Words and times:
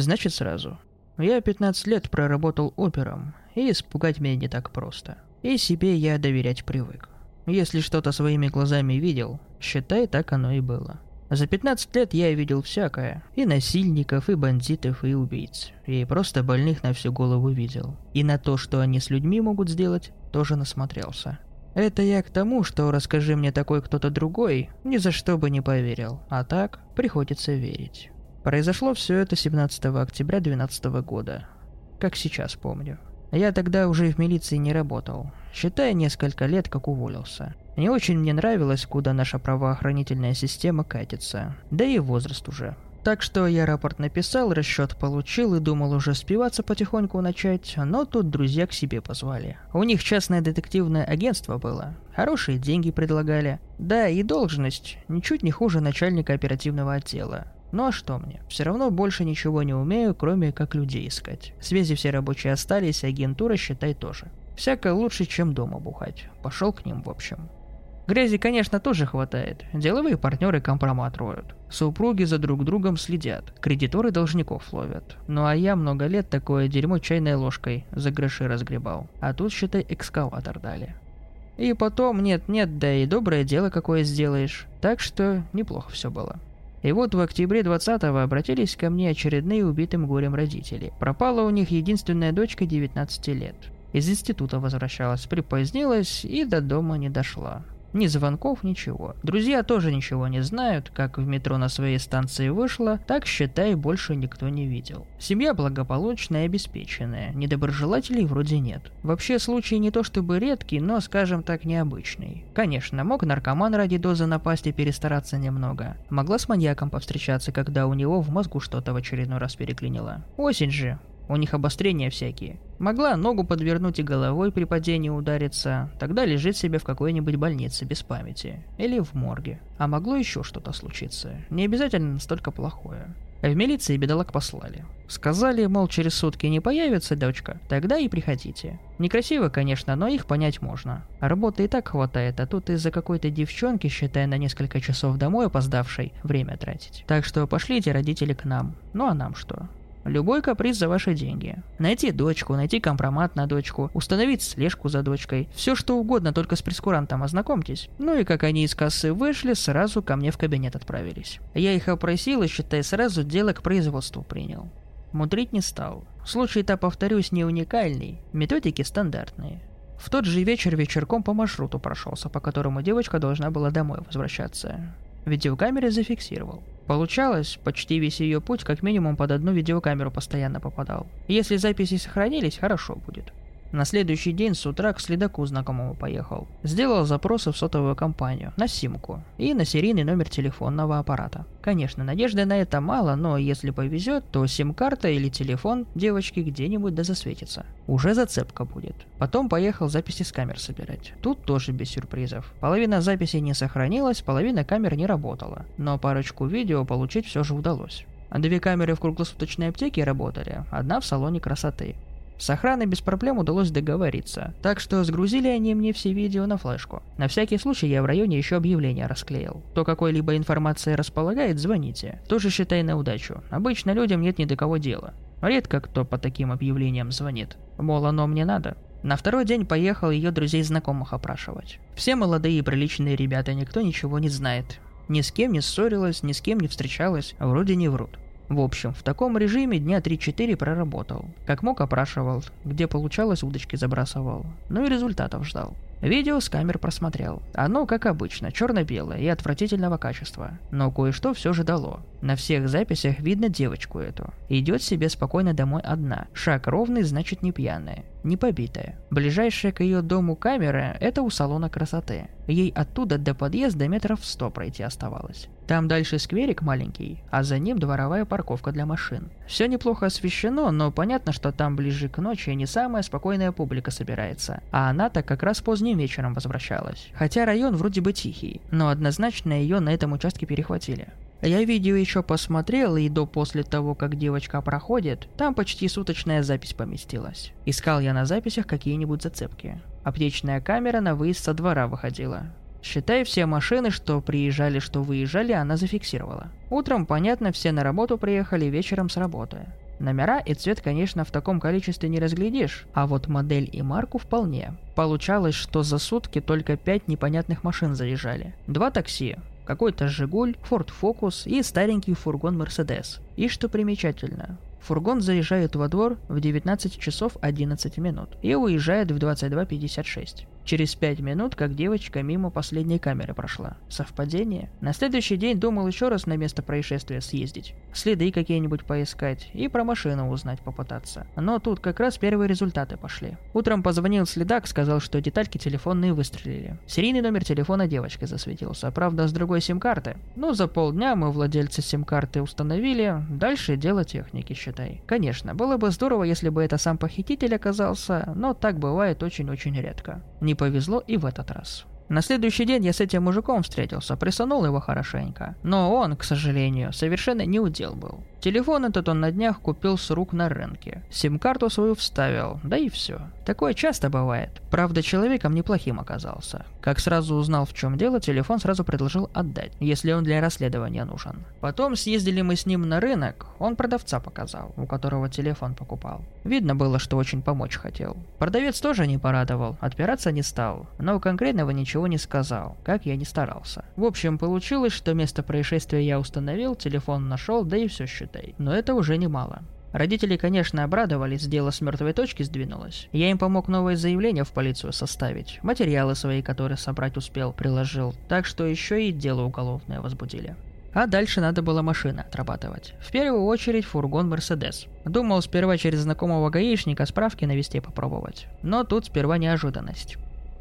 Значит, 0.00 0.34
сразу. 0.34 0.78
Я 1.18 1.40
15 1.40 1.86
лет 1.86 2.10
проработал 2.10 2.72
опером, 2.76 3.34
и 3.54 3.70
испугать 3.70 4.20
меня 4.20 4.36
не 4.36 4.48
так 4.48 4.70
просто. 4.70 5.18
И 5.42 5.56
себе 5.56 5.96
я 5.96 6.18
доверять 6.18 6.64
привык. 6.64 7.08
Если 7.46 7.80
что-то 7.80 8.12
своими 8.12 8.48
глазами 8.48 8.94
видел, 8.94 9.40
считай, 9.60 10.06
так 10.06 10.32
оно 10.32 10.52
и 10.52 10.60
было. 10.60 11.00
За 11.30 11.46
15 11.46 11.94
лет 11.96 12.14
я 12.14 12.32
видел 12.32 12.62
всякое. 12.62 13.22
И 13.34 13.44
насильников, 13.44 14.30
и 14.30 14.34
бандитов, 14.34 15.04
и 15.04 15.14
убийц. 15.14 15.72
И 15.86 16.04
просто 16.04 16.42
больных 16.42 16.82
на 16.82 16.92
всю 16.92 17.12
голову 17.12 17.50
видел. 17.50 17.96
И 18.14 18.24
на 18.24 18.38
то, 18.38 18.56
что 18.56 18.80
они 18.80 19.00
с 19.00 19.10
людьми 19.10 19.40
могут 19.40 19.68
сделать, 19.68 20.12
тоже 20.32 20.56
насмотрелся. 20.56 21.38
Это 21.74 22.02
я 22.02 22.22
к 22.22 22.30
тому, 22.30 22.64
что 22.64 22.90
расскажи 22.90 23.36
мне 23.36 23.52
такой 23.52 23.82
кто-то 23.82 24.10
другой, 24.10 24.70
ни 24.84 24.96
за 24.96 25.12
что 25.12 25.36
бы 25.36 25.50
не 25.50 25.60
поверил. 25.60 26.20
А 26.28 26.44
так, 26.44 26.80
приходится 26.94 27.52
верить. 27.52 28.10
Произошло 28.48 28.94
все 28.94 29.16
это 29.16 29.36
17 29.36 29.84
октября 29.84 30.40
2012 30.40 30.84
года. 31.04 31.46
Как 32.00 32.16
сейчас 32.16 32.54
помню. 32.54 32.98
Я 33.30 33.52
тогда 33.52 33.88
уже 33.88 34.10
в 34.10 34.16
милиции 34.16 34.56
не 34.56 34.72
работал, 34.72 35.30
считая 35.52 35.92
несколько 35.92 36.46
лет, 36.46 36.66
как 36.66 36.88
уволился. 36.88 37.54
Не 37.76 37.90
очень 37.90 38.18
мне 38.18 38.32
нравилось, 38.32 38.86
куда 38.86 39.12
наша 39.12 39.38
правоохранительная 39.38 40.32
система 40.32 40.82
катится, 40.82 41.56
да 41.70 41.84
и 41.84 41.98
возраст 41.98 42.48
уже. 42.48 42.74
Так 43.04 43.20
что 43.20 43.46
я 43.46 43.66
рапорт 43.66 43.98
написал, 43.98 44.54
расчет 44.54 44.96
получил 44.96 45.54
и 45.54 45.60
думал 45.60 45.92
уже 45.92 46.14
спиваться 46.14 46.62
потихоньку 46.62 47.20
начать, 47.20 47.74
но 47.76 48.06
тут 48.06 48.30
друзья 48.30 48.66
к 48.66 48.72
себе 48.72 49.02
позвали. 49.02 49.58
У 49.74 49.82
них 49.82 50.02
частное 50.02 50.40
детективное 50.40 51.04
агентство 51.04 51.58
было, 51.58 51.96
хорошие 52.16 52.56
деньги 52.56 52.92
предлагали. 52.92 53.60
Да, 53.78 54.08
и 54.08 54.22
должность, 54.22 54.96
ничуть 55.08 55.42
не 55.42 55.50
хуже 55.50 55.82
начальника 55.82 56.32
оперативного 56.32 56.94
отдела. 56.94 57.52
Ну 57.70 57.86
а 57.86 57.92
что 57.92 58.18
мне? 58.18 58.40
Все 58.48 58.64
равно 58.64 58.90
больше 58.90 59.24
ничего 59.24 59.62
не 59.62 59.74
умею, 59.74 60.14
кроме 60.14 60.52
как 60.52 60.74
людей 60.74 61.08
искать. 61.08 61.52
Связи 61.60 61.94
все 61.94 62.10
рабочие 62.10 62.52
остались, 62.52 63.04
агентура, 63.04 63.56
считай, 63.56 63.94
тоже. 63.94 64.28
Всяко 64.56 64.92
лучше, 64.94 65.24
чем 65.24 65.52
дома 65.52 65.78
бухать. 65.78 66.26
Пошел 66.42 66.72
к 66.72 66.84
ним, 66.84 67.02
в 67.02 67.10
общем. 67.10 67.48
Грязи, 68.08 68.38
конечно, 68.38 68.80
тоже 68.80 69.04
хватает. 69.04 69.66
Деловые 69.74 70.16
партнеры 70.16 70.62
компромат 70.62 71.18
роют. 71.18 71.54
Супруги 71.68 72.24
за 72.24 72.38
друг 72.38 72.64
другом 72.64 72.96
следят. 72.96 73.52
Кредиторы 73.60 74.10
должников 74.10 74.72
ловят. 74.72 75.18
Ну 75.26 75.44
а 75.44 75.54
я 75.54 75.76
много 75.76 76.06
лет 76.06 76.30
такое 76.30 76.68
дерьмо 76.68 77.00
чайной 77.00 77.34
ложкой 77.34 77.84
за 77.92 78.10
гроши 78.10 78.48
разгребал. 78.48 79.08
А 79.20 79.34
тут, 79.34 79.52
считай, 79.52 79.84
экскаватор 79.86 80.58
дали. 80.58 80.94
И 81.58 81.74
потом, 81.74 82.22
нет-нет, 82.22 82.78
да 82.78 82.94
и 82.94 83.04
доброе 83.04 83.44
дело 83.44 83.68
какое 83.68 84.04
сделаешь. 84.04 84.66
Так 84.80 85.00
что 85.00 85.42
неплохо 85.52 85.90
все 85.90 86.10
было. 86.10 86.36
И 86.82 86.92
вот 86.92 87.14
в 87.14 87.20
октябре 87.20 87.60
20-го 87.60 88.18
обратились 88.18 88.76
ко 88.76 88.90
мне 88.90 89.10
очередные 89.10 89.66
убитым 89.66 90.06
горем 90.06 90.34
родители. 90.34 90.92
Пропала 90.98 91.42
у 91.42 91.50
них 91.50 91.70
единственная 91.70 92.32
дочка 92.32 92.66
19 92.66 93.28
лет. 93.28 93.56
Из 93.92 94.08
института 94.08 94.60
возвращалась, 94.60 95.26
припозднилась 95.26 96.24
и 96.24 96.44
до 96.44 96.60
дома 96.60 96.98
не 96.98 97.08
дошла. 97.08 97.64
Ни 97.92 98.06
звонков, 98.06 98.64
ничего. 98.64 99.16
Друзья 99.22 99.62
тоже 99.62 99.92
ничего 99.92 100.28
не 100.28 100.42
знают, 100.42 100.90
как 100.90 101.18
в 101.18 101.26
метро 101.26 101.56
на 101.56 101.68
своей 101.68 101.98
станции 101.98 102.50
вышла, 102.50 102.98
так, 103.06 103.26
считай, 103.26 103.74
больше 103.74 104.14
никто 104.14 104.48
не 104.48 104.66
видел. 104.66 105.06
Семья 105.18 105.54
благополучная 105.54 106.42
и 106.42 106.46
обеспеченная, 106.46 107.32
недоброжелателей 107.32 108.26
вроде 108.26 108.58
нет. 108.58 108.92
Вообще 109.02 109.38
случай 109.38 109.78
не 109.78 109.90
то 109.90 110.02
чтобы 110.02 110.38
редкий, 110.38 110.80
но, 110.80 111.00
скажем 111.00 111.42
так, 111.42 111.64
необычный. 111.64 112.44
Конечно, 112.54 113.04
мог 113.04 113.24
наркоман 113.24 113.74
ради 113.74 113.96
дозы 113.96 114.26
напасть 114.26 114.66
и 114.66 114.72
перестараться 114.72 115.38
немного. 115.38 115.96
Могла 116.10 116.38
с 116.38 116.48
маньяком 116.48 116.90
повстречаться, 116.90 117.52
когда 117.52 117.86
у 117.86 117.94
него 117.94 118.20
в 118.20 118.30
мозгу 118.30 118.60
что-то 118.60 118.92
в 118.92 118.96
очередной 118.96 119.38
раз 119.38 119.56
переклинило. 119.56 120.24
Осень 120.36 120.70
же, 120.70 120.98
у 121.28 121.36
них 121.36 121.54
обострения 121.54 122.10
всякие. 122.10 122.58
Могла 122.78 123.16
ногу 123.16 123.44
подвернуть 123.44 123.98
и 123.98 124.02
головой 124.02 124.52
при 124.52 124.64
падении 124.64 125.10
удариться, 125.10 125.90
тогда 125.98 126.24
лежит 126.24 126.56
себе 126.56 126.78
в 126.78 126.84
какой-нибудь 126.84 127.36
больнице 127.36 127.84
без 127.84 128.02
памяти. 128.02 128.62
Или 128.78 129.00
в 129.00 129.14
морге. 129.14 129.60
А 129.78 129.86
могло 129.86 130.16
еще 130.16 130.42
что-то 130.42 130.72
случиться. 130.72 131.36
Не 131.50 131.64
обязательно 131.64 132.14
настолько 132.14 132.50
плохое. 132.50 133.14
В 133.42 133.54
милиции 133.54 133.96
бедолаг 133.96 134.32
послали. 134.32 134.84
Сказали, 135.06 135.64
мол, 135.66 135.86
через 135.86 136.14
сутки 136.14 136.46
не 136.46 136.60
появится 136.60 137.14
дочка, 137.14 137.60
тогда 137.68 137.96
и 137.96 138.08
приходите. 138.08 138.80
Некрасиво, 138.98 139.48
конечно, 139.48 139.94
но 139.94 140.08
их 140.08 140.26
понять 140.26 140.60
можно. 140.60 141.04
Работы 141.20 141.64
и 141.64 141.68
так 141.68 141.88
хватает, 141.88 142.40
а 142.40 142.46
тут 142.46 142.68
из-за 142.68 142.90
какой-то 142.90 143.30
девчонки, 143.30 143.86
считая 143.86 144.26
на 144.26 144.36
несколько 144.38 144.80
часов 144.80 145.16
домой 145.16 145.46
опоздавшей, 145.46 146.12
время 146.24 146.56
тратить. 146.56 147.04
Так 147.06 147.24
что 147.24 147.46
пошлите 147.46 147.92
родители 147.92 148.34
к 148.34 148.44
нам. 148.44 148.74
Ну 148.92 149.06
а 149.06 149.14
нам 149.14 149.34
что? 149.34 149.68
Любой 150.08 150.40
каприз 150.40 150.78
за 150.78 150.88
ваши 150.88 151.12
деньги. 151.12 151.56
Найти 151.78 152.12
дочку, 152.12 152.54
найти 152.54 152.80
компромат 152.80 153.36
на 153.36 153.46
дочку, 153.46 153.90
установить 153.92 154.40
слежку 154.42 154.88
за 154.88 155.02
дочкой. 155.02 155.48
Все 155.54 155.74
что 155.74 155.98
угодно, 155.98 156.32
только 156.32 156.56
с 156.56 156.62
прескурантом 156.62 157.22
ознакомьтесь. 157.22 157.90
Ну 157.98 158.18
и 158.18 158.24
как 158.24 158.42
они 158.42 158.64
из 158.64 158.74
кассы 158.74 159.12
вышли, 159.12 159.52
сразу 159.52 160.02
ко 160.02 160.16
мне 160.16 160.30
в 160.30 160.38
кабинет 160.38 160.76
отправились. 160.76 161.40
Я 161.54 161.74
их 161.74 161.88
опросил 161.88 162.42
и, 162.42 162.48
считай, 162.48 162.82
сразу 162.82 163.22
дело 163.22 163.52
к 163.52 163.62
производству 163.62 164.22
принял. 164.22 164.70
Мудрить 165.12 165.52
не 165.52 165.60
стал. 165.60 166.04
Случай-то, 166.24 166.78
повторюсь, 166.78 167.30
не 167.30 167.44
уникальный. 167.44 168.20
Методики 168.32 168.82
стандартные. 168.82 169.60
В 169.98 170.08
тот 170.08 170.24
же 170.24 170.42
вечер 170.42 170.74
вечерком 170.74 171.22
по 171.22 171.34
маршруту 171.34 171.78
прошелся, 171.78 172.30
по 172.30 172.40
которому 172.40 172.80
девочка 172.80 173.18
должна 173.18 173.50
была 173.50 173.70
домой 173.70 173.98
возвращаться. 174.06 174.80
Видеокамере 175.26 175.90
зафиксировал. 175.90 176.62
Получалось, 176.88 177.58
почти 177.62 177.98
весь 177.98 178.18
ее 178.18 178.40
путь 178.40 178.64
как 178.64 178.82
минимум 178.82 179.18
под 179.18 179.30
одну 179.30 179.52
видеокамеру 179.52 180.10
постоянно 180.10 180.58
попадал. 180.58 181.06
Если 181.28 181.56
записи 181.56 181.98
сохранились, 181.98 182.56
хорошо 182.56 182.96
будет. 183.06 183.30
На 183.70 183.84
следующий 183.84 184.32
день 184.32 184.54
с 184.54 184.64
утра 184.64 184.92
к 184.94 185.00
следаку 185.00 185.44
знакомому 185.44 185.94
поехал. 185.94 186.48
Сделал 186.62 187.04
запросы 187.04 187.52
в 187.52 187.56
сотовую 187.56 187.94
компанию, 187.94 188.54
на 188.56 188.66
симку 188.66 189.22
и 189.36 189.52
на 189.52 189.66
серийный 189.66 190.04
номер 190.04 190.30
телефонного 190.30 190.98
аппарата. 190.98 191.44
Конечно, 191.60 192.02
надежды 192.02 192.46
на 192.46 192.56
это 192.56 192.80
мало, 192.80 193.14
но 193.14 193.36
если 193.36 193.70
повезет, 193.70 194.24
то 194.30 194.46
сим-карта 194.46 195.08
или 195.08 195.28
телефон 195.28 195.86
девочки 195.94 196.40
где-нибудь 196.40 196.94
да 196.94 197.02
засветится. 197.02 197.66
Уже 197.86 198.14
зацепка 198.14 198.64
будет. 198.64 198.96
Потом 199.18 199.50
поехал 199.50 199.88
записи 199.88 200.22
с 200.22 200.32
камер 200.32 200.58
собирать. 200.58 201.12
Тут 201.20 201.42
тоже 201.42 201.72
без 201.72 201.90
сюрпризов. 201.90 202.52
Половина 202.60 203.02
записей 203.02 203.40
не 203.40 203.52
сохранилась, 203.52 204.22
половина 204.22 204.64
камер 204.64 204.96
не 204.96 205.04
работала. 205.04 205.66
Но 205.76 205.98
парочку 205.98 206.46
видео 206.46 206.86
получить 206.86 207.26
все 207.26 207.44
же 207.44 207.54
удалось. 207.54 208.06
Две 208.30 208.60
камеры 208.60 208.94
в 208.94 209.00
круглосуточной 209.00 209.68
аптеке 209.68 210.04
работали, 210.04 210.64
одна 210.70 211.00
в 211.00 211.04
салоне 211.06 211.40
красоты. 211.40 211.96
С 212.38 212.48
охраной 212.50 212.86
без 212.86 213.00
проблем 213.00 213.38
удалось 213.38 213.70
договориться, 213.70 214.54
так 214.62 214.78
что 214.78 215.02
сгрузили 215.02 215.48
они 215.48 215.74
мне 215.74 215.92
все 215.92 216.12
видео 216.12 216.46
на 216.46 216.56
флешку. 216.56 217.02
На 217.18 217.26
всякий 217.26 217.58
случай 217.58 217.88
я 217.88 218.00
в 218.00 218.06
районе 218.06 218.38
еще 218.38 218.56
объявление 218.56 219.06
расклеил. 219.06 219.62
Кто 219.72 219.84
какой-либо 219.84 220.36
информацией 220.36 220.94
располагает, 220.94 221.58
звоните. 221.58 222.20
Тоже 222.28 222.50
считай 222.50 222.84
на 222.84 222.96
удачу. 222.96 223.42
Обычно 223.50 223.90
людям 223.90 224.20
нет 224.20 224.38
ни 224.38 224.44
до 224.44 224.54
кого 224.54 224.76
дела. 224.76 225.14
Редко 225.42 225.80
кто 225.80 226.04
по 226.04 226.16
таким 226.16 226.52
объявлениям 226.52 227.10
звонит. 227.10 227.56
Мол, 227.76 228.06
оно 228.06 228.26
мне 228.28 228.44
надо. 228.44 228.76
На 229.02 229.16
второй 229.16 229.44
день 229.44 229.66
поехал 229.66 230.10
ее 230.10 230.30
друзей-знакомых 230.30 231.12
опрашивать. 231.12 231.78
Все 231.94 232.16
молодые 232.16 232.58
и 232.58 232.62
приличные 232.62 233.16
ребята, 233.16 233.54
никто 233.54 233.80
ничего 233.80 234.18
не 234.18 234.28
знает. 234.28 234.80
Ни 235.08 235.22
с 235.22 235.32
кем 235.32 235.52
не 235.52 235.60
ссорилась, 235.60 236.22
ни 236.22 236.32
с 236.32 236.40
кем 236.40 236.60
не 236.60 236.68
встречалась, 236.68 237.34
вроде 237.38 237.76
не 237.76 237.88
врут. 237.88 238.18
В 238.48 238.60
общем, 238.60 238.94
в 238.94 239.02
таком 239.02 239.36
режиме 239.36 239.78
дня 239.78 239.98
3-4 239.98 240.56
проработал. 240.56 241.26
Как 241.46 241.62
мог 241.62 241.82
опрашивал, 241.82 242.42
где 242.64 242.86
получалось 242.86 243.42
удочки 243.42 243.76
забрасывал. 243.76 244.46
Ну 244.70 244.86
и 244.86 244.88
результатов 244.88 245.46
ждал. 245.46 245.74
Видео 246.00 246.38
с 246.38 246.48
камер 246.48 246.78
просмотрел. 246.78 247.42
Оно, 247.54 247.84
как 247.84 248.06
обычно, 248.06 248.52
черно-белое 248.52 249.18
и 249.18 249.26
отвратительного 249.26 249.98
качества. 249.98 250.58
Но 250.70 250.92
кое-что 250.92 251.34
все 251.34 251.52
же 251.52 251.64
дало. 251.64 252.00
На 252.20 252.36
всех 252.36 252.68
записях 252.68 253.20
видно 253.20 253.48
девочку 253.48 253.98
эту. 253.98 254.32
Идет 254.48 254.82
себе 254.82 255.08
спокойно 255.08 255.54
домой 255.54 255.82
одна. 255.82 256.26
Шаг 256.32 256.66
ровный, 256.66 257.02
значит 257.02 257.42
не 257.42 257.52
пьяная. 257.52 258.04
Не 258.24 258.36
побитая. 258.36 258.98
Ближайшая 259.10 259.72
к 259.72 259.80
ее 259.80 260.02
дому 260.02 260.36
камера– 260.36 260.96
это 261.00 261.22
у 261.22 261.30
салона 261.30 261.68
красоты. 261.68 262.28
Ей 262.46 262.70
оттуда 262.74 263.18
до 263.18 263.34
подъезда 263.34 263.88
метров 263.88 264.24
сто 264.24 264.50
пройти 264.50 264.82
оставалось. 264.82 265.48
Там 265.68 265.86
дальше 265.86 266.18
скверик 266.18 266.62
маленький, 266.62 267.22
а 267.30 267.42
за 267.42 267.58
ним 267.58 267.78
дворовая 267.78 268.24
парковка 268.24 268.72
для 268.72 268.86
машин. 268.86 269.30
Все 269.46 269.68
неплохо 269.68 270.06
освещено, 270.06 270.70
но 270.70 270.90
понятно, 270.90 271.32
что 271.32 271.52
там 271.52 271.76
ближе 271.76 272.08
к 272.08 272.18
ночи 272.18 272.50
не 272.50 272.64
самая 272.64 273.02
спокойная 273.02 273.52
публика 273.52 273.90
собирается. 273.90 274.62
А 274.72 274.88
она-то 274.88 275.22
как 275.22 275.42
раз 275.42 275.60
поздним 275.88 275.98
вечером 275.98 276.34
возвращалась. 276.34 277.08
Хотя 277.14 277.46
район 277.46 277.76
вроде 277.76 278.00
бы 278.00 278.12
тихий, 278.12 278.60
но 278.70 278.88
однозначно 278.88 279.52
ее 279.52 279.80
на 279.80 279.94
этом 279.94 280.12
участке 280.12 280.46
перехватили. 280.46 281.08
Я 281.40 281.64
видео 281.64 281.94
еще 281.94 282.22
посмотрел, 282.22 282.96
и 282.96 283.08
до 283.08 283.24
после 283.24 283.62
того, 283.62 283.94
как 283.94 284.16
девочка 284.16 284.60
проходит, 284.60 285.28
там 285.36 285.54
почти 285.54 285.88
суточная 285.88 286.42
запись 286.42 286.74
поместилась. 286.74 287.52
Искал 287.64 288.00
я 288.00 288.12
на 288.12 288.26
записях 288.26 288.66
какие-нибудь 288.66 289.22
зацепки. 289.22 289.80
Аптечная 290.04 290.60
камера 290.60 291.00
на 291.00 291.14
выезд 291.14 291.44
со 291.44 291.54
двора 291.54 291.86
выходила. 291.86 292.42
Считай, 292.82 293.24
все 293.24 293.46
машины, 293.46 293.90
что 293.90 294.20
приезжали, 294.20 294.80
что 294.80 295.02
выезжали, 295.02 295.52
она 295.52 295.76
зафиксировала. 295.76 296.48
Утром, 296.70 297.06
понятно, 297.06 297.50
все 297.52 297.72
на 297.72 297.82
работу 297.82 298.18
приехали, 298.18 298.66
вечером 298.66 299.08
с 299.08 299.16
работы. 299.16 299.66
Номера 299.98 300.38
и 300.38 300.54
цвет, 300.54 300.80
конечно, 300.80 301.24
в 301.24 301.30
таком 301.30 301.60
количестве 301.60 302.08
не 302.08 302.20
разглядишь, 302.20 302.86
а 302.94 303.06
вот 303.06 303.26
модель 303.26 303.68
и 303.72 303.82
марку 303.82 304.18
вполне. 304.18 304.74
Получалось, 304.94 305.54
что 305.54 305.82
за 305.82 305.98
сутки 305.98 306.40
только 306.40 306.76
пять 306.76 307.08
непонятных 307.08 307.64
машин 307.64 307.94
заезжали. 307.94 308.54
Два 308.66 308.90
такси, 308.90 309.36
какой-то 309.68 310.08
«Жигуль», 310.08 310.56
«Форд 310.62 310.90
Фокус» 310.90 311.46
и 311.46 311.62
старенький 311.62 312.14
фургон 312.14 312.56
«Мерседес». 312.56 313.20
И 313.36 313.48
что 313.48 313.68
примечательно, 313.68 314.56
фургон 314.80 315.20
заезжает 315.20 315.76
во 315.76 315.88
двор 315.88 316.16
в 316.28 316.40
19 316.40 316.98
часов 316.98 317.36
11 317.42 317.98
минут 317.98 318.30
и 318.40 318.54
уезжает 318.54 319.10
в 319.10 319.16
22.56. 319.18 320.46
Через 320.68 320.94
пять 320.94 321.20
минут, 321.20 321.54
как 321.54 321.74
девочка 321.74 322.22
мимо 322.22 322.50
последней 322.50 322.98
камеры 322.98 323.32
прошла. 323.32 323.78
Совпадение? 323.88 324.68
На 324.82 324.92
следующий 324.92 325.38
день 325.38 325.58
думал 325.58 325.86
еще 325.86 326.08
раз 326.08 326.26
на 326.26 326.36
место 326.36 326.62
происшествия 326.62 327.22
съездить. 327.22 327.74
Следы 327.94 328.30
какие-нибудь 328.30 328.84
поискать 328.84 329.48
и 329.54 329.66
про 329.68 329.82
машину 329.82 330.30
узнать 330.30 330.60
попытаться. 330.60 331.26
Но 331.36 331.58
тут 331.58 331.80
как 331.80 332.00
раз 332.00 332.18
первые 332.18 332.48
результаты 332.48 332.98
пошли. 332.98 333.38
Утром 333.54 333.82
позвонил 333.82 334.26
следак, 334.26 334.66
сказал, 334.66 335.00
что 335.00 335.22
детальки 335.22 335.56
телефонные 335.56 336.12
выстрелили. 336.12 336.76
Серийный 336.86 337.22
номер 337.22 337.46
телефона 337.46 337.86
девочки 337.86 338.26
засветился, 338.26 338.90
правда 338.90 339.26
с 339.26 339.32
другой 339.32 339.62
сим-карты. 339.62 340.18
Ну, 340.36 340.52
за 340.52 340.68
полдня 340.68 341.16
мы 341.16 341.32
владельца 341.32 341.80
сим-карты 341.80 342.42
установили, 342.42 343.24
дальше 343.30 343.78
дело 343.78 344.04
техники, 344.04 344.52
считай. 344.52 345.00
Конечно, 345.06 345.54
было 345.54 345.78
бы 345.78 345.90
здорово, 345.90 346.24
если 346.24 346.50
бы 346.50 346.62
это 346.62 346.76
сам 346.76 346.98
похититель 346.98 347.54
оказался, 347.54 348.34
но 348.36 348.52
так 348.52 348.78
бывает 348.78 349.22
очень-очень 349.22 349.74
редко. 349.80 350.22
Не 350.42 350.57
повезло 350.58 351.02
и 351.06 351.16
в 351.16 351.24
этот 351.24 351.50
раз. 351.50 351.86
На 352.08 352.22
следующий 352.22 352.64
день 352.64 352.84
я 352.84 352.92
с 352.92 353.00
этим 353.00 353.24
мужиком 353.24 353.62
встретился, 353.62 354.16
присанул 354.16 354.64
его 354.64 354.80
хорошенько. 354.80 355.56
Но 355.62 355.94
он, 355.94 356.16
к 356.16 356.24
сожалению, 356.24 356.92
совершенно 356.92 357.44
не 357.46 357.60
удел 357.60 357.94
был. 357.94 358.24
Телефон 358.40 358.84
этот 358.84 359.08
он 359.08 359.18
на 359.18 359.32
днях 359.32 359.60
купил 359.60 359.98
с 359.98 360.10
рук 360.12 360.32
на 360.32 360.48
рынке. 360.48 361.02
Сим-карту 361.10 361.68
свою 361.70 361.96
вставил, 361.96 362.60
да 362.62 362.76
и 362.76 362.88
все. 362.88 363.20
Такое 363.44 363.74
часто 363.74 364.10
бывает. 364.10 364.50
Правда, 364.70 365.02
человеком 365.02 365.54
неплохим 365.54 365.98
оказался. 365.98 366.64
Как 366.80 367.00
сразу 367.00 367.34
узнал, 367.34 367.64
в 367.64 367.74
чем 367.74 367.98
дело, 367.98 368.20
телефон 368.20 368.60
сразу 368.60 368.84
предложил 368.84 369.28
отдать, 369.34 369.72
если 369.80 370.12
он 370.12 370.22
для 370.22 370.40
расследования 370.40 371.04
нужен. 371.04 371.42
Потом 371.60 371.96
съездили 371.96 372.42
мы 372.42 372.54
с 372.54 372.64
ним 372.64 372.82
на 372.82 373.00
рынок, 373.00 373.46
он 373.58 373.74
продавца 373.74 374.20
показал, 374.20 374.72
у 374.76 374.86
которого 374.86 375.28
телефон 375.28 375.74
покупал. 375.74 376.22
Видно 376.44 376.76
было, 376.76 377.00
что 377.00 377.16
очень 377.16 377.42
помочь 377.42 377.76
хотел. 377.76 378.16
Продавец 378.38 378.80
тоже 378.80 379.06
не 379.08 379.18
порадовал, 379.18 379.76
отпираться 379.80 380.30
не 380.30 380.42
стал, 380.42 380.86
но 380.98 381.18
конкретного 381.18 381.70
ничего 381.70 382.06
не 382.06 382.18
сказал, 382.18 382.76
как 382.84 383.04
я 383.04 383.16
не 383.16 383.24
старался. 383.24 383.84
В 383.96 384.04
общем, 384.04 384.38
получилось, 384.38 384.92
что 384.92 385.14
место 385.14 385.42
происшествия 385.42 386.06
я 386.06 386.20
установил, 386.20 386.76
телефон 386.76 387.28
нашел, 387.28 387.64
да 387.64 387.76
и 387.76 387.88
все 387.88 388.06
считал 388.06 388.28
считай. 388.38 388.54
Но 388.58 388.74
это 388.74 388.94
уже 388.94 389.16
немало. 389.16 389.62
Родители, 389.92 390.36
конечно, 390.36 390.84
обрадовались, 390.84 391.46
дело 391.46 391.70
с 391.70 391.80
мертвой 391.80 392.12
точки 392.12 392.42
сдвинулось. 392.42 393.08
Я 393.12 393.30
им 393.30 393.38
помог 393.38 393.68
новое 393.68 393.96
заявление 393.96 394.44
в 394.44 394.52
полицию 394.52 394.92
составить, 394.92 395.60
материалы 395.62 396.14
свои, 396.14 396.42
которые 396.42 396.76
собрать 396.76 397.16
успел, 397.16 397.54
приложил, 397.54 398.14
так 398.28 398.44
что 398.44 398.66
еще 398.66 399.08
и 399.08 399.12
дело 399.12 399.42
уголовное 399.42 400.00
возбудили. 400.00 400.56
А 400.92 401.06
дальше 401.06 401.40
надо 401.40 401.62
было 401.62 401.80
машины 401.80 402.20
отрабатывать. 402.20 402.94
В 403.00 403.10
первую 403.12 403.44
очередь 403.44 403.84
фургон 403.84 404.28
Мерседес. 404.28 404.86
Думал 405.04 405.40
сперва 405.42 405.76
через 405.78 406.00
знакомого 406.00 406.50
гаишника 406.50 407.06
справки 407.06 407.44
навести 407.44 407.80
попробовать. 407.80 408.46
Но 408.62 408.84
тут 408.84 409.06
сперва 409.06 409.38
неожиданность. 409.38 410.16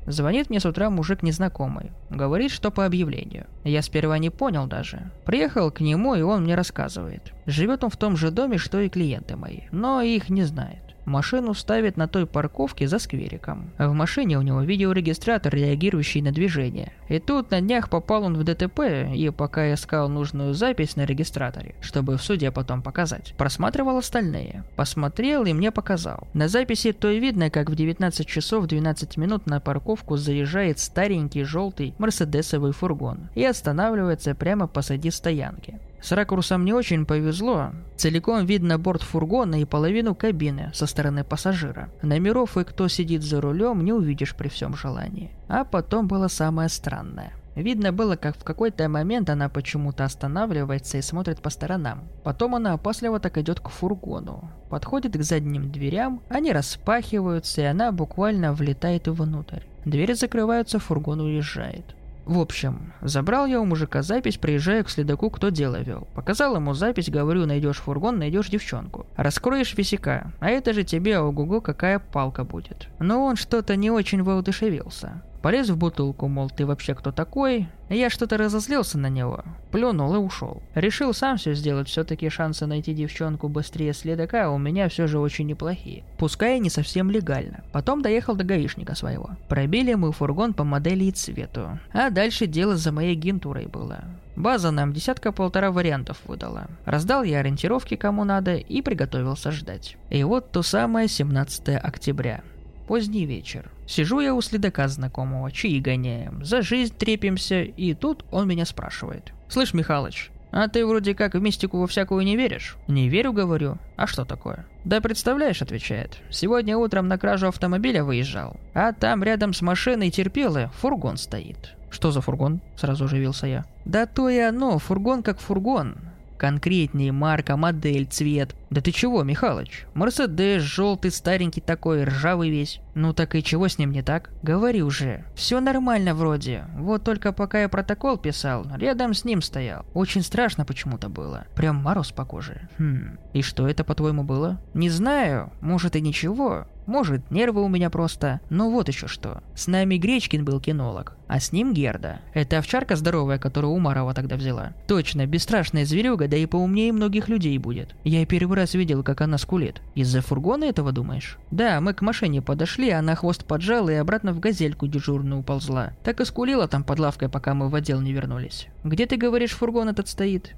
Звонит 0.08 0.50
мне 0.50 0.62
с 0.62 0.66
утра 0.66 0.90
мужик 0.90 1.22
незнакомый. 1.22 1.92
Говорит, 2.10 2.52
что 2.52 2.72
по 2.72 2.86
объявлению. 2.86 3.46
Я 3.66 3.82
сперва 3.82 4.18
не 4.18 4.30
понял 4.30 4.66
даже. 4.66 5.12
Приехал 5.26 5.70
к 5.70 5.82
нему, 5.82 6.16
и 6.16 6.22
он 6.22 6.44
мне 6.44 6.56
рассказывает. 6.56 7.34
Живет 7.46 7.84
он 7.84 7.90
в 7.90 7.98
том 7.98 8.16
же 8.16 8.32
доме, 8.32 8.58
что 8.58 8.80
и 8.80 8.88
клиенты 8.88 9.36
мои, 9.36 9.64
но 9.72 10.02
их 10.02 10.30
не 10.30 10.44
знает. 10.44 10.87
Машину 11.08 11.54
ставит 11.54 11.96
на 11.96 12.10
той 12.10 12.28
парковке 12.28 12.86
за 12.86 13.00
сквериком. 13.00 13.70
В 13.78 13.94
машине 13.94 14.38
у 14.38 14.42
него 14.42 14.60
видеорегистратор, 14.60 15.56
реагирующий 15.56 16.22
на 16.22 16.34
движение. 16.34 16.92
И 17.08 17.20
тут 17.20 17.50
на 17.50 17.62
днях 17.62 17.90
попал 17.90 18.24
он 18.24 18.38
в 18.38 18.44
ДТП, 18.44 18.82
и 19.16 19.30
пока 19.30 19.74
искал 19.74 20.10
нужную 20.10 20.54
запись 20.54 20.98
на 20.98 21.06
регистраторе, 21.06 21.76
чтобы 21.80 22.18
в 22.18 22.22
суде 22.22 22.52
потом 22.52 22.82
показать, 22.82 23.34
просматривал 23.38 23.98
остальные. 23.98 24.66
Посмотрел 24.76 25.46
и 25.46 25.54
мне 25.54 25.72
показал. 25.72 26.28
На 26.34 26.50
записи 26.50 26.92
то 26.92 27.10
и 27.10 27.22
видно, 27.22 27.50
как 27.50 27.70
в 27.70 27.76
19 27.76 28.28
часов 28.28 28.66
12 28.68 29.16
минут 29.16 29.46
на 29.46 29.62
парковку 29.62 30.18
заезжает 30.18 30.78
старенький 30.78 31.44
желтый 31.44 31.96
мерседесовый 32.00 32.74
фургон 32.74 33.30
и 33.34 33.46
останавливается 33.46 34.36
прямо 34.36 34.68
посреди 34.68 35.12
стоянки. 35.12 35.80
С 36.02 36.12
ракурсом 36.12 36.64
не 36.64 36.74
очень 36.74 37.06
повезло. 37.06 37.72
Целиком 37.96 38.46
видно 38.46 38.78
борт 38.78 39.02
фургона 39.02 39.62
и 39.62 39.66
половину 39.66 40.16
кабины 40.16 40.72
со 40.74 40.86
стороны 40.86 41.24
пассажира. 41.24 41.90
Номеров 42.02 42.58
и 42.58 42.64
кто 42.64 42.88
сидит 42.88 43.24
за 43.24 43.42
рулем 43.42 43.84
не 43.84 43.94
увидишь 43.94 44.36
при 44.36 44.48
всем 44.48 44.76
желании. 44.76 45.32
А 45.48 45.64
потом 45.64 46.08
было 46.08 46.28
самое 46.28 46.70
странное. 46.70 47.34
Видно 47.58 47.92
было, 47.92 48.16
как 48.16 48.38
в 48.38 48.44
какой-то 48.44 48.88
момент 48.88 49.32
она 49.32 49.50
почему-то 49.50 50.06
останавливается 50.06 51.00
и 51.00 51.02
смотрит 51.02 51.42
по 51.42 51.50
сторонам. 51.50 52.04
Потом 52.24 52.54
она 52.54 52.74
опасливо 52.74 53.20
так 53.20 53.40
идет 53.40 53.60
к 53.60 53.70
фургону. 53.70 54.52
Подходит 54.70 55.18
к 55.18 55.24
задним 55.24 55.72
дверям, 55.72 56.22
они 56.30 56.52
распахиваются, 56.52 57.62
и 57.62 57.66
она 57.66 57.92
буквально 57.92 58.54
влетает 58.54 59.08
внутрь. 59.08 59.64
Двери 59.86 60.14
закрываются, 60.14 60.78
фургон 60.78 61.22
уезжает. 61.22 61.96
В 62.28 62.40
общем, 62.40 62.92
забрал 63.00 63.46
я 63.46 63.62
у 63.62 63.66
мужика 63.66 64.02
запись, 64.02 64.36
приезжая 64.36 64.84
к 64.84 64.90
следаку, 64.90 65.30
кто 65.30 65.48
дело 65.48 65.80
вел. 65.82 66.10
Показал 66.14 66.58
ему 66.58 66.74
запись, 66.74 67.10
говорю, 67.10 67.46
найдешь 67.46 67.78
фургон, 67.78 68.20
найдешь 68.20 68.50
девчонку. 68.50 69.06
Раскроешь 69.16 69.78
висяка, 69.78 70.34
а 70.42 70.50
это 70.50 70.74
же 70.74 70.84
тебе, 70.84 71.20
ого-го, 71.20 71.62
какая 71.62 72.00
палка 72.00 72.44
будет. 72.44 72.90
Но 73.00 73.24
он 73.24 73.38
что-то 73.38 73.78
не 73.78 73.90
очень 73.92 74.24
воодушевился. 74.24 75.22
Полез 75.42 75.70
в 75.70 75.78
бутылку, 75.78 76.28
мол, 76.28 76.50
ты 76.50 76.66
вообще 76.66 76.96
кто 76.96 77.12
такой? 77.12 77.68
Я 77.90 78.10
что-то 78.10 78.38
разозлился 78.38 78.98
на 78.98 79.08
него, 79.08 79.44
плюнул 79.72 80.14
и 80.16 80.18
ушел. 80.18 80.62
Решил 80.76 81.14
сам 81.14 81.38
все 81.38 81.54
сделать, 81.54 81.88
все-таки 81.88 82.30
шансы 82.30 82.66
найти 82.66 82.94
девчонку 82.94 83.48
быстрее 83.48 83.94
следака 83.94 84.50
у 84.52 84.58
меня 84.58 84.90
все 84.90 85.08
же 85.08 85.20
очень 85.20 85.48
неплохие. 85.48 86.04
Пускай 86.18 86.58
и 86.58 86.60
не 86.60 86.70
совсем 86.70 87.12
легально. 87.12 87.64
Потом 87.72 88.02
доехал 88.02 88.36
до 88.36 88.44
гаишника 88.44 88.96
своего. 88.96 89.30
Пробили 89.48 89.94
мы 89.94 90.12
фургон 90.12 90.54
по 90.54 90.64
модели 90.64 91.06
и 91.06 91.12
цвету. 91.12 91.80
А 91.94 92.10
дальше 92.10 92.48
дело 92.48 92.76
за 92.76 92.92
моей 92.92 93.14
агентурой 93.14 93.68
было. 93.68 94.04
База 94.36 94.70
нам 94.72 94.94
десятка-полтора 94.94 95.72
вариантов 95.72 96.18
выдала. 96.26 96.68
Раздал 96.86 97.24
я 97.24 97.40
ориентировки 97.40 97.96
кому 97.96 98.24
надо 98.24 98.56
и 98.56 98.82
приготовился 98.82 99.52
ждать. 99.52 99.98
И 100.10 100.24
вот 100.24 100.52
то 100.52 100.62
самое 100.62 101.08
17 101.08 101.70
октября. 101.70 102.42
Поздний 102.88 103.26
вечер. 103.26 103.70
Сижу 103.86 104.22
я 104.22 104.34
у 104.34 104.42
следака 104.42 104.88
знакомого, 104.88 105.52
чаи 105.52 105.80
гоняем, 105.80 106.46
за 106.46 106.62
жизнь 106.62 106.96
трепимся, 106.98 107.62
и 107.62 107.94
тут 107.94 108.24
он 108.32 108.48
меня 108.48 108.66
спрашивает. 108.66 109.34
«Слышь, 109.50 109.74
Михалыч, 109.74 110.32
а 110.52 110.70
ты 110.70 110.86
вроде 110.86 111.14
как 111.14 111.34
в 111.36 111.42
мистику 111.42 111.80
во 111.80 111.88
всякую 111.88 112.24
не 112.24 112.38
веришь?» 112.38 112.78
«Не 112.88 113.10
верю, 113.10 113.34
говорю. 113.34 113.78
А 113.98 114.08
что 114.08 114.24
такое?» 114.24 114.66
«Да 114.86 115.02
представляешь»,— 115.02 115.62
отвечает. 115.64 116.20
«Сегодня 116.30 116.78
утром 116.78 117.10
на 117.10 117.18
кражу 117.18 117.50
автомобиля 117.50 118.06
выезжал, 118.06 118.56
а 118.74 118.94
там 118.94 119.22
рядом 119.22 119.52
с 119.52 119.62
машиной 119.62 120.10
терпелы 120.10 120.72
фургон 120.80 121.18
стоит». 121.18 121.76
«Что 121.90 122.12
за 122.12 122.22
фургон?»— 122.22 122.62
сразу 122.78 123.06
оживился 123.06 123.48
я. 123.48 123.66
«Да 123.84 124.06
то 124.06 124.30
и 124.30 124.38
оно, 124.38 124.80
фургон 124.80 125.24
как 125.24 125.40
фургон. 125.40 126.07
Конкретнее 126.38 127.12
марка, 127.12 127.58
модель, 127.58 128.06
цвет. 128.06 128.56
Да 128.70 128.82
ты 128.82 128.92
чего, 128.92 129.24
Михалыч? 129.24 129.86
Мерседес, 129.94 130.62
желтый, 130.62 131.12
старенький 131.12 131.62
такой, 131.62 132.04
ржавый 132.04 132.50
весь. 132.50 132.80
Ну 132.94 133.14
так 133.14 133.36
и 133.36 133.44
чего 133.44 133.68
с 133.68 133.78
ним 133.78 133.92
не 133.92 134.02
так? 134.02 134.30
Говори 134.44 134.84
уже. 134.84 135.24
Все 135.36 135.60
нормально 135.60 136.14
вроде. 136.14 136.66
Вот 136.78 137.04
только 137.04 137.34
пока 137.34 137.62
я 137.62 137.70
протокол 137.70 138.18
писал, 138.18 138.66
рядом 138.76 139.14
с 139.14 139.26
ним 139.26 139.42
стоял. 139.42 139.86
Очень 139.94 140.24
страшно 140.24 140.66
почему-то 140.66 141.10
было. 141.10 141.46
Прям 141.56 141.78
мороз 141.78 142.12
по 142.12 142.26
коже. 142.26 142.70
Хм. 142.78 143.18
И 143.34 143.42
что 143.42 143.68
это, 143.68 143.84
по-твоему, 143.84 144.24
было? 144.24 144.62
Не 144.74 144.90
знаю. 144.90 145.52
Может 145.62 145.96
и 145.96 146.02
ничего. 146.02 146.68
Может, 146.88 147.30
нервы 147.30 147.64
у 147.64 147.68
меня 147.68 147.90
просто. 147.90 148.40
Но 148.50 148.72
вот 148.72 148.88
еще 148.88 149.08
что. 149.08 149.44
С 149.56 149.68
нами 149.68 149.98
Гречкин 149.98 150.46
был 150.46 150.62
кинолог, 150.62 151.18
а 151.28 151.42
с 151.42 151.52
ним 151.52 151.74
Герда. 151.74 152.22
Это 152.34 152.58
овчарка 152.58 152.96
здоровая, 152.96 153.38
которую 153.38 153.74
Умарова 153.74 154.14
тогда 154.14 154.38
взяла. 154.38 154.72
Точно, 154.88 155.26
бесстрашная 155.26 155.86
зверюга, 155.86 156.30
да 156.30 156.38
и 156.38 156.46
поумнее 156.46 156.94
многих 156.94 157.28
людей 157.28 157.58
будет. 157.58 157.94
Я 158.06 158.26
первый 158.26 158.56
раз 158.56 158.74
видел, 158.74 159.04
как 159.04 159.20
она 159.20 159.38
скулит. 159.38 159.82
Из-за 159.96 160.22
фургона 160.22 160.64
этого 160.64 160.94
думаешь? 160.94 161.38
Да, 161.52 161.82
мы 161.82 161.94
к 161.94 162.02
машине 162.02 162.42
подошли, 162.42 162.90
она 162.90 163.16
хвост 163.16 163.44
поджала 163.44 163.90
и 163.90 163.96
обратно 163.96 164.32
в 164.32 164.40
газельку 164.40 164.88
дежурную 164.88 165.42
уползла. 165.42 165.92
Так 166.04 166.22
и 166.22 166.26
скулила 166.26 166.70
там 166.70 166.86
под 166.86 167.00
лавкой, 167.00 167.28
пока 167.28 167.54
мы 167.54 167.68
в 167.68 167.76
отдел 167.76 168.00
не 168.00 168.14
вернулись. 168.14 168.68
Где 168.86 169.06
ты 169.06 169.18
говоришь, 169.18 169.52
фургон 169.52 169.90
этот 169.90 170.08
стоит? 170.08 170.56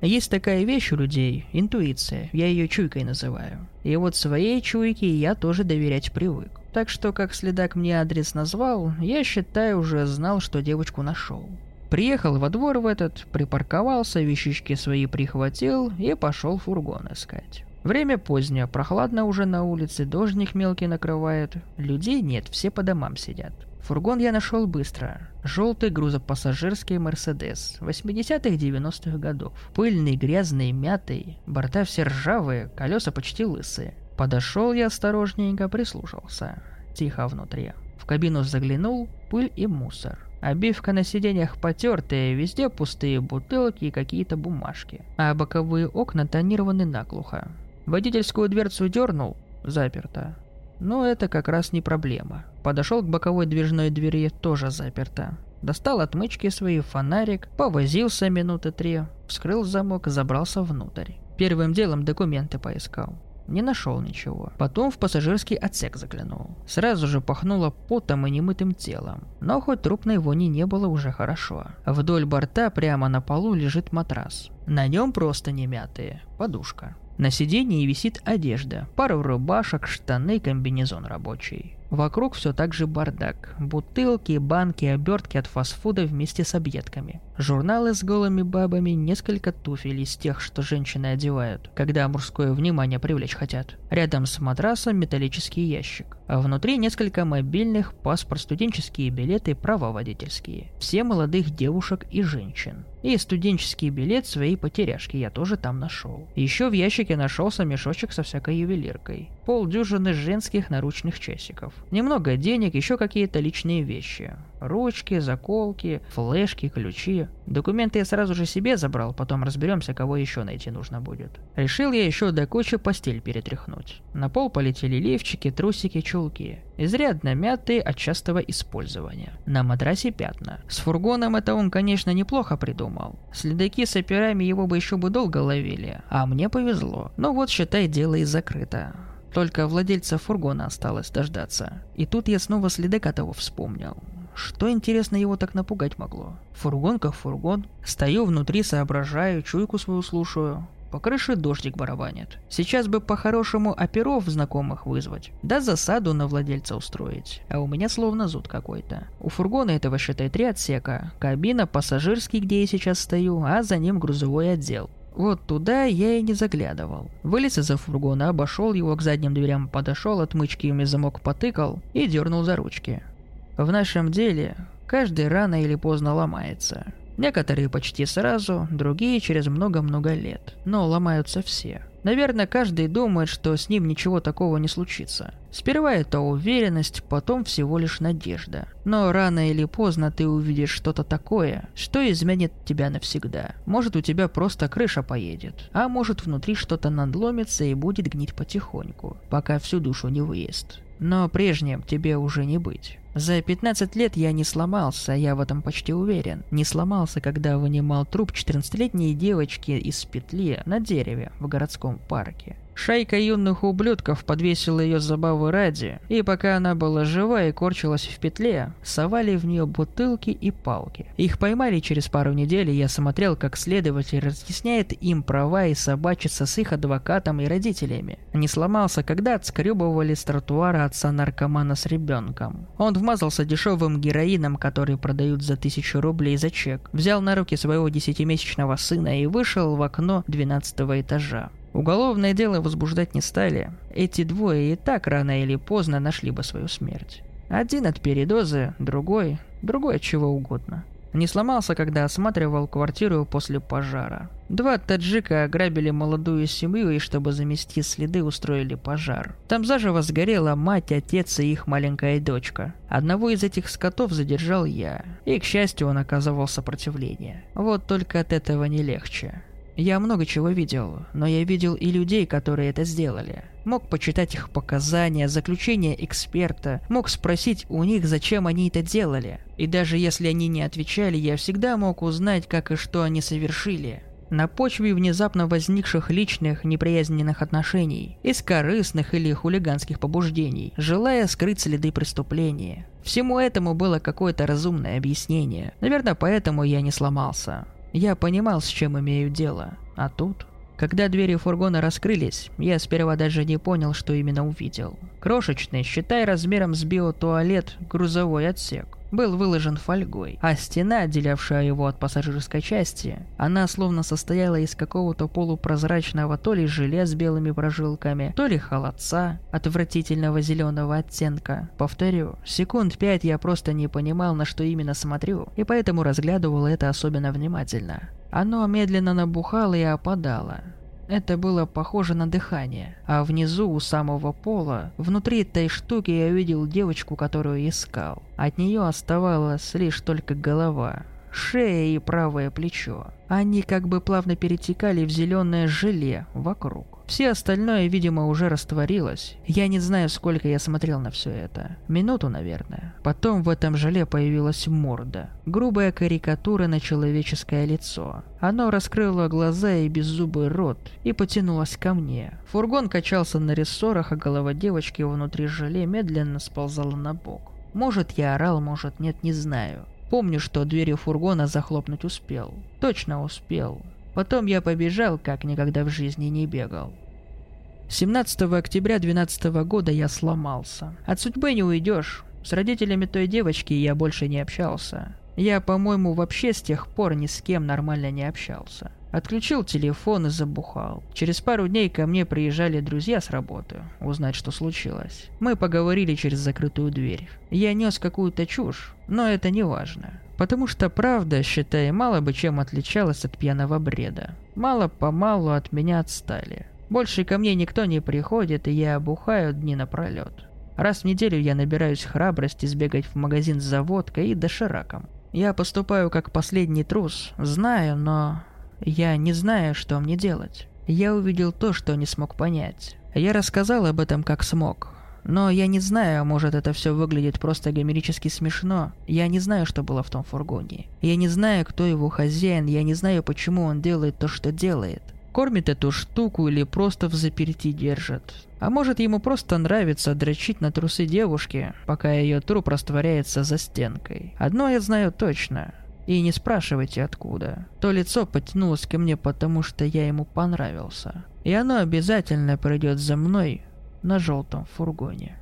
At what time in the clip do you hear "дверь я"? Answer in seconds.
396.90-397.72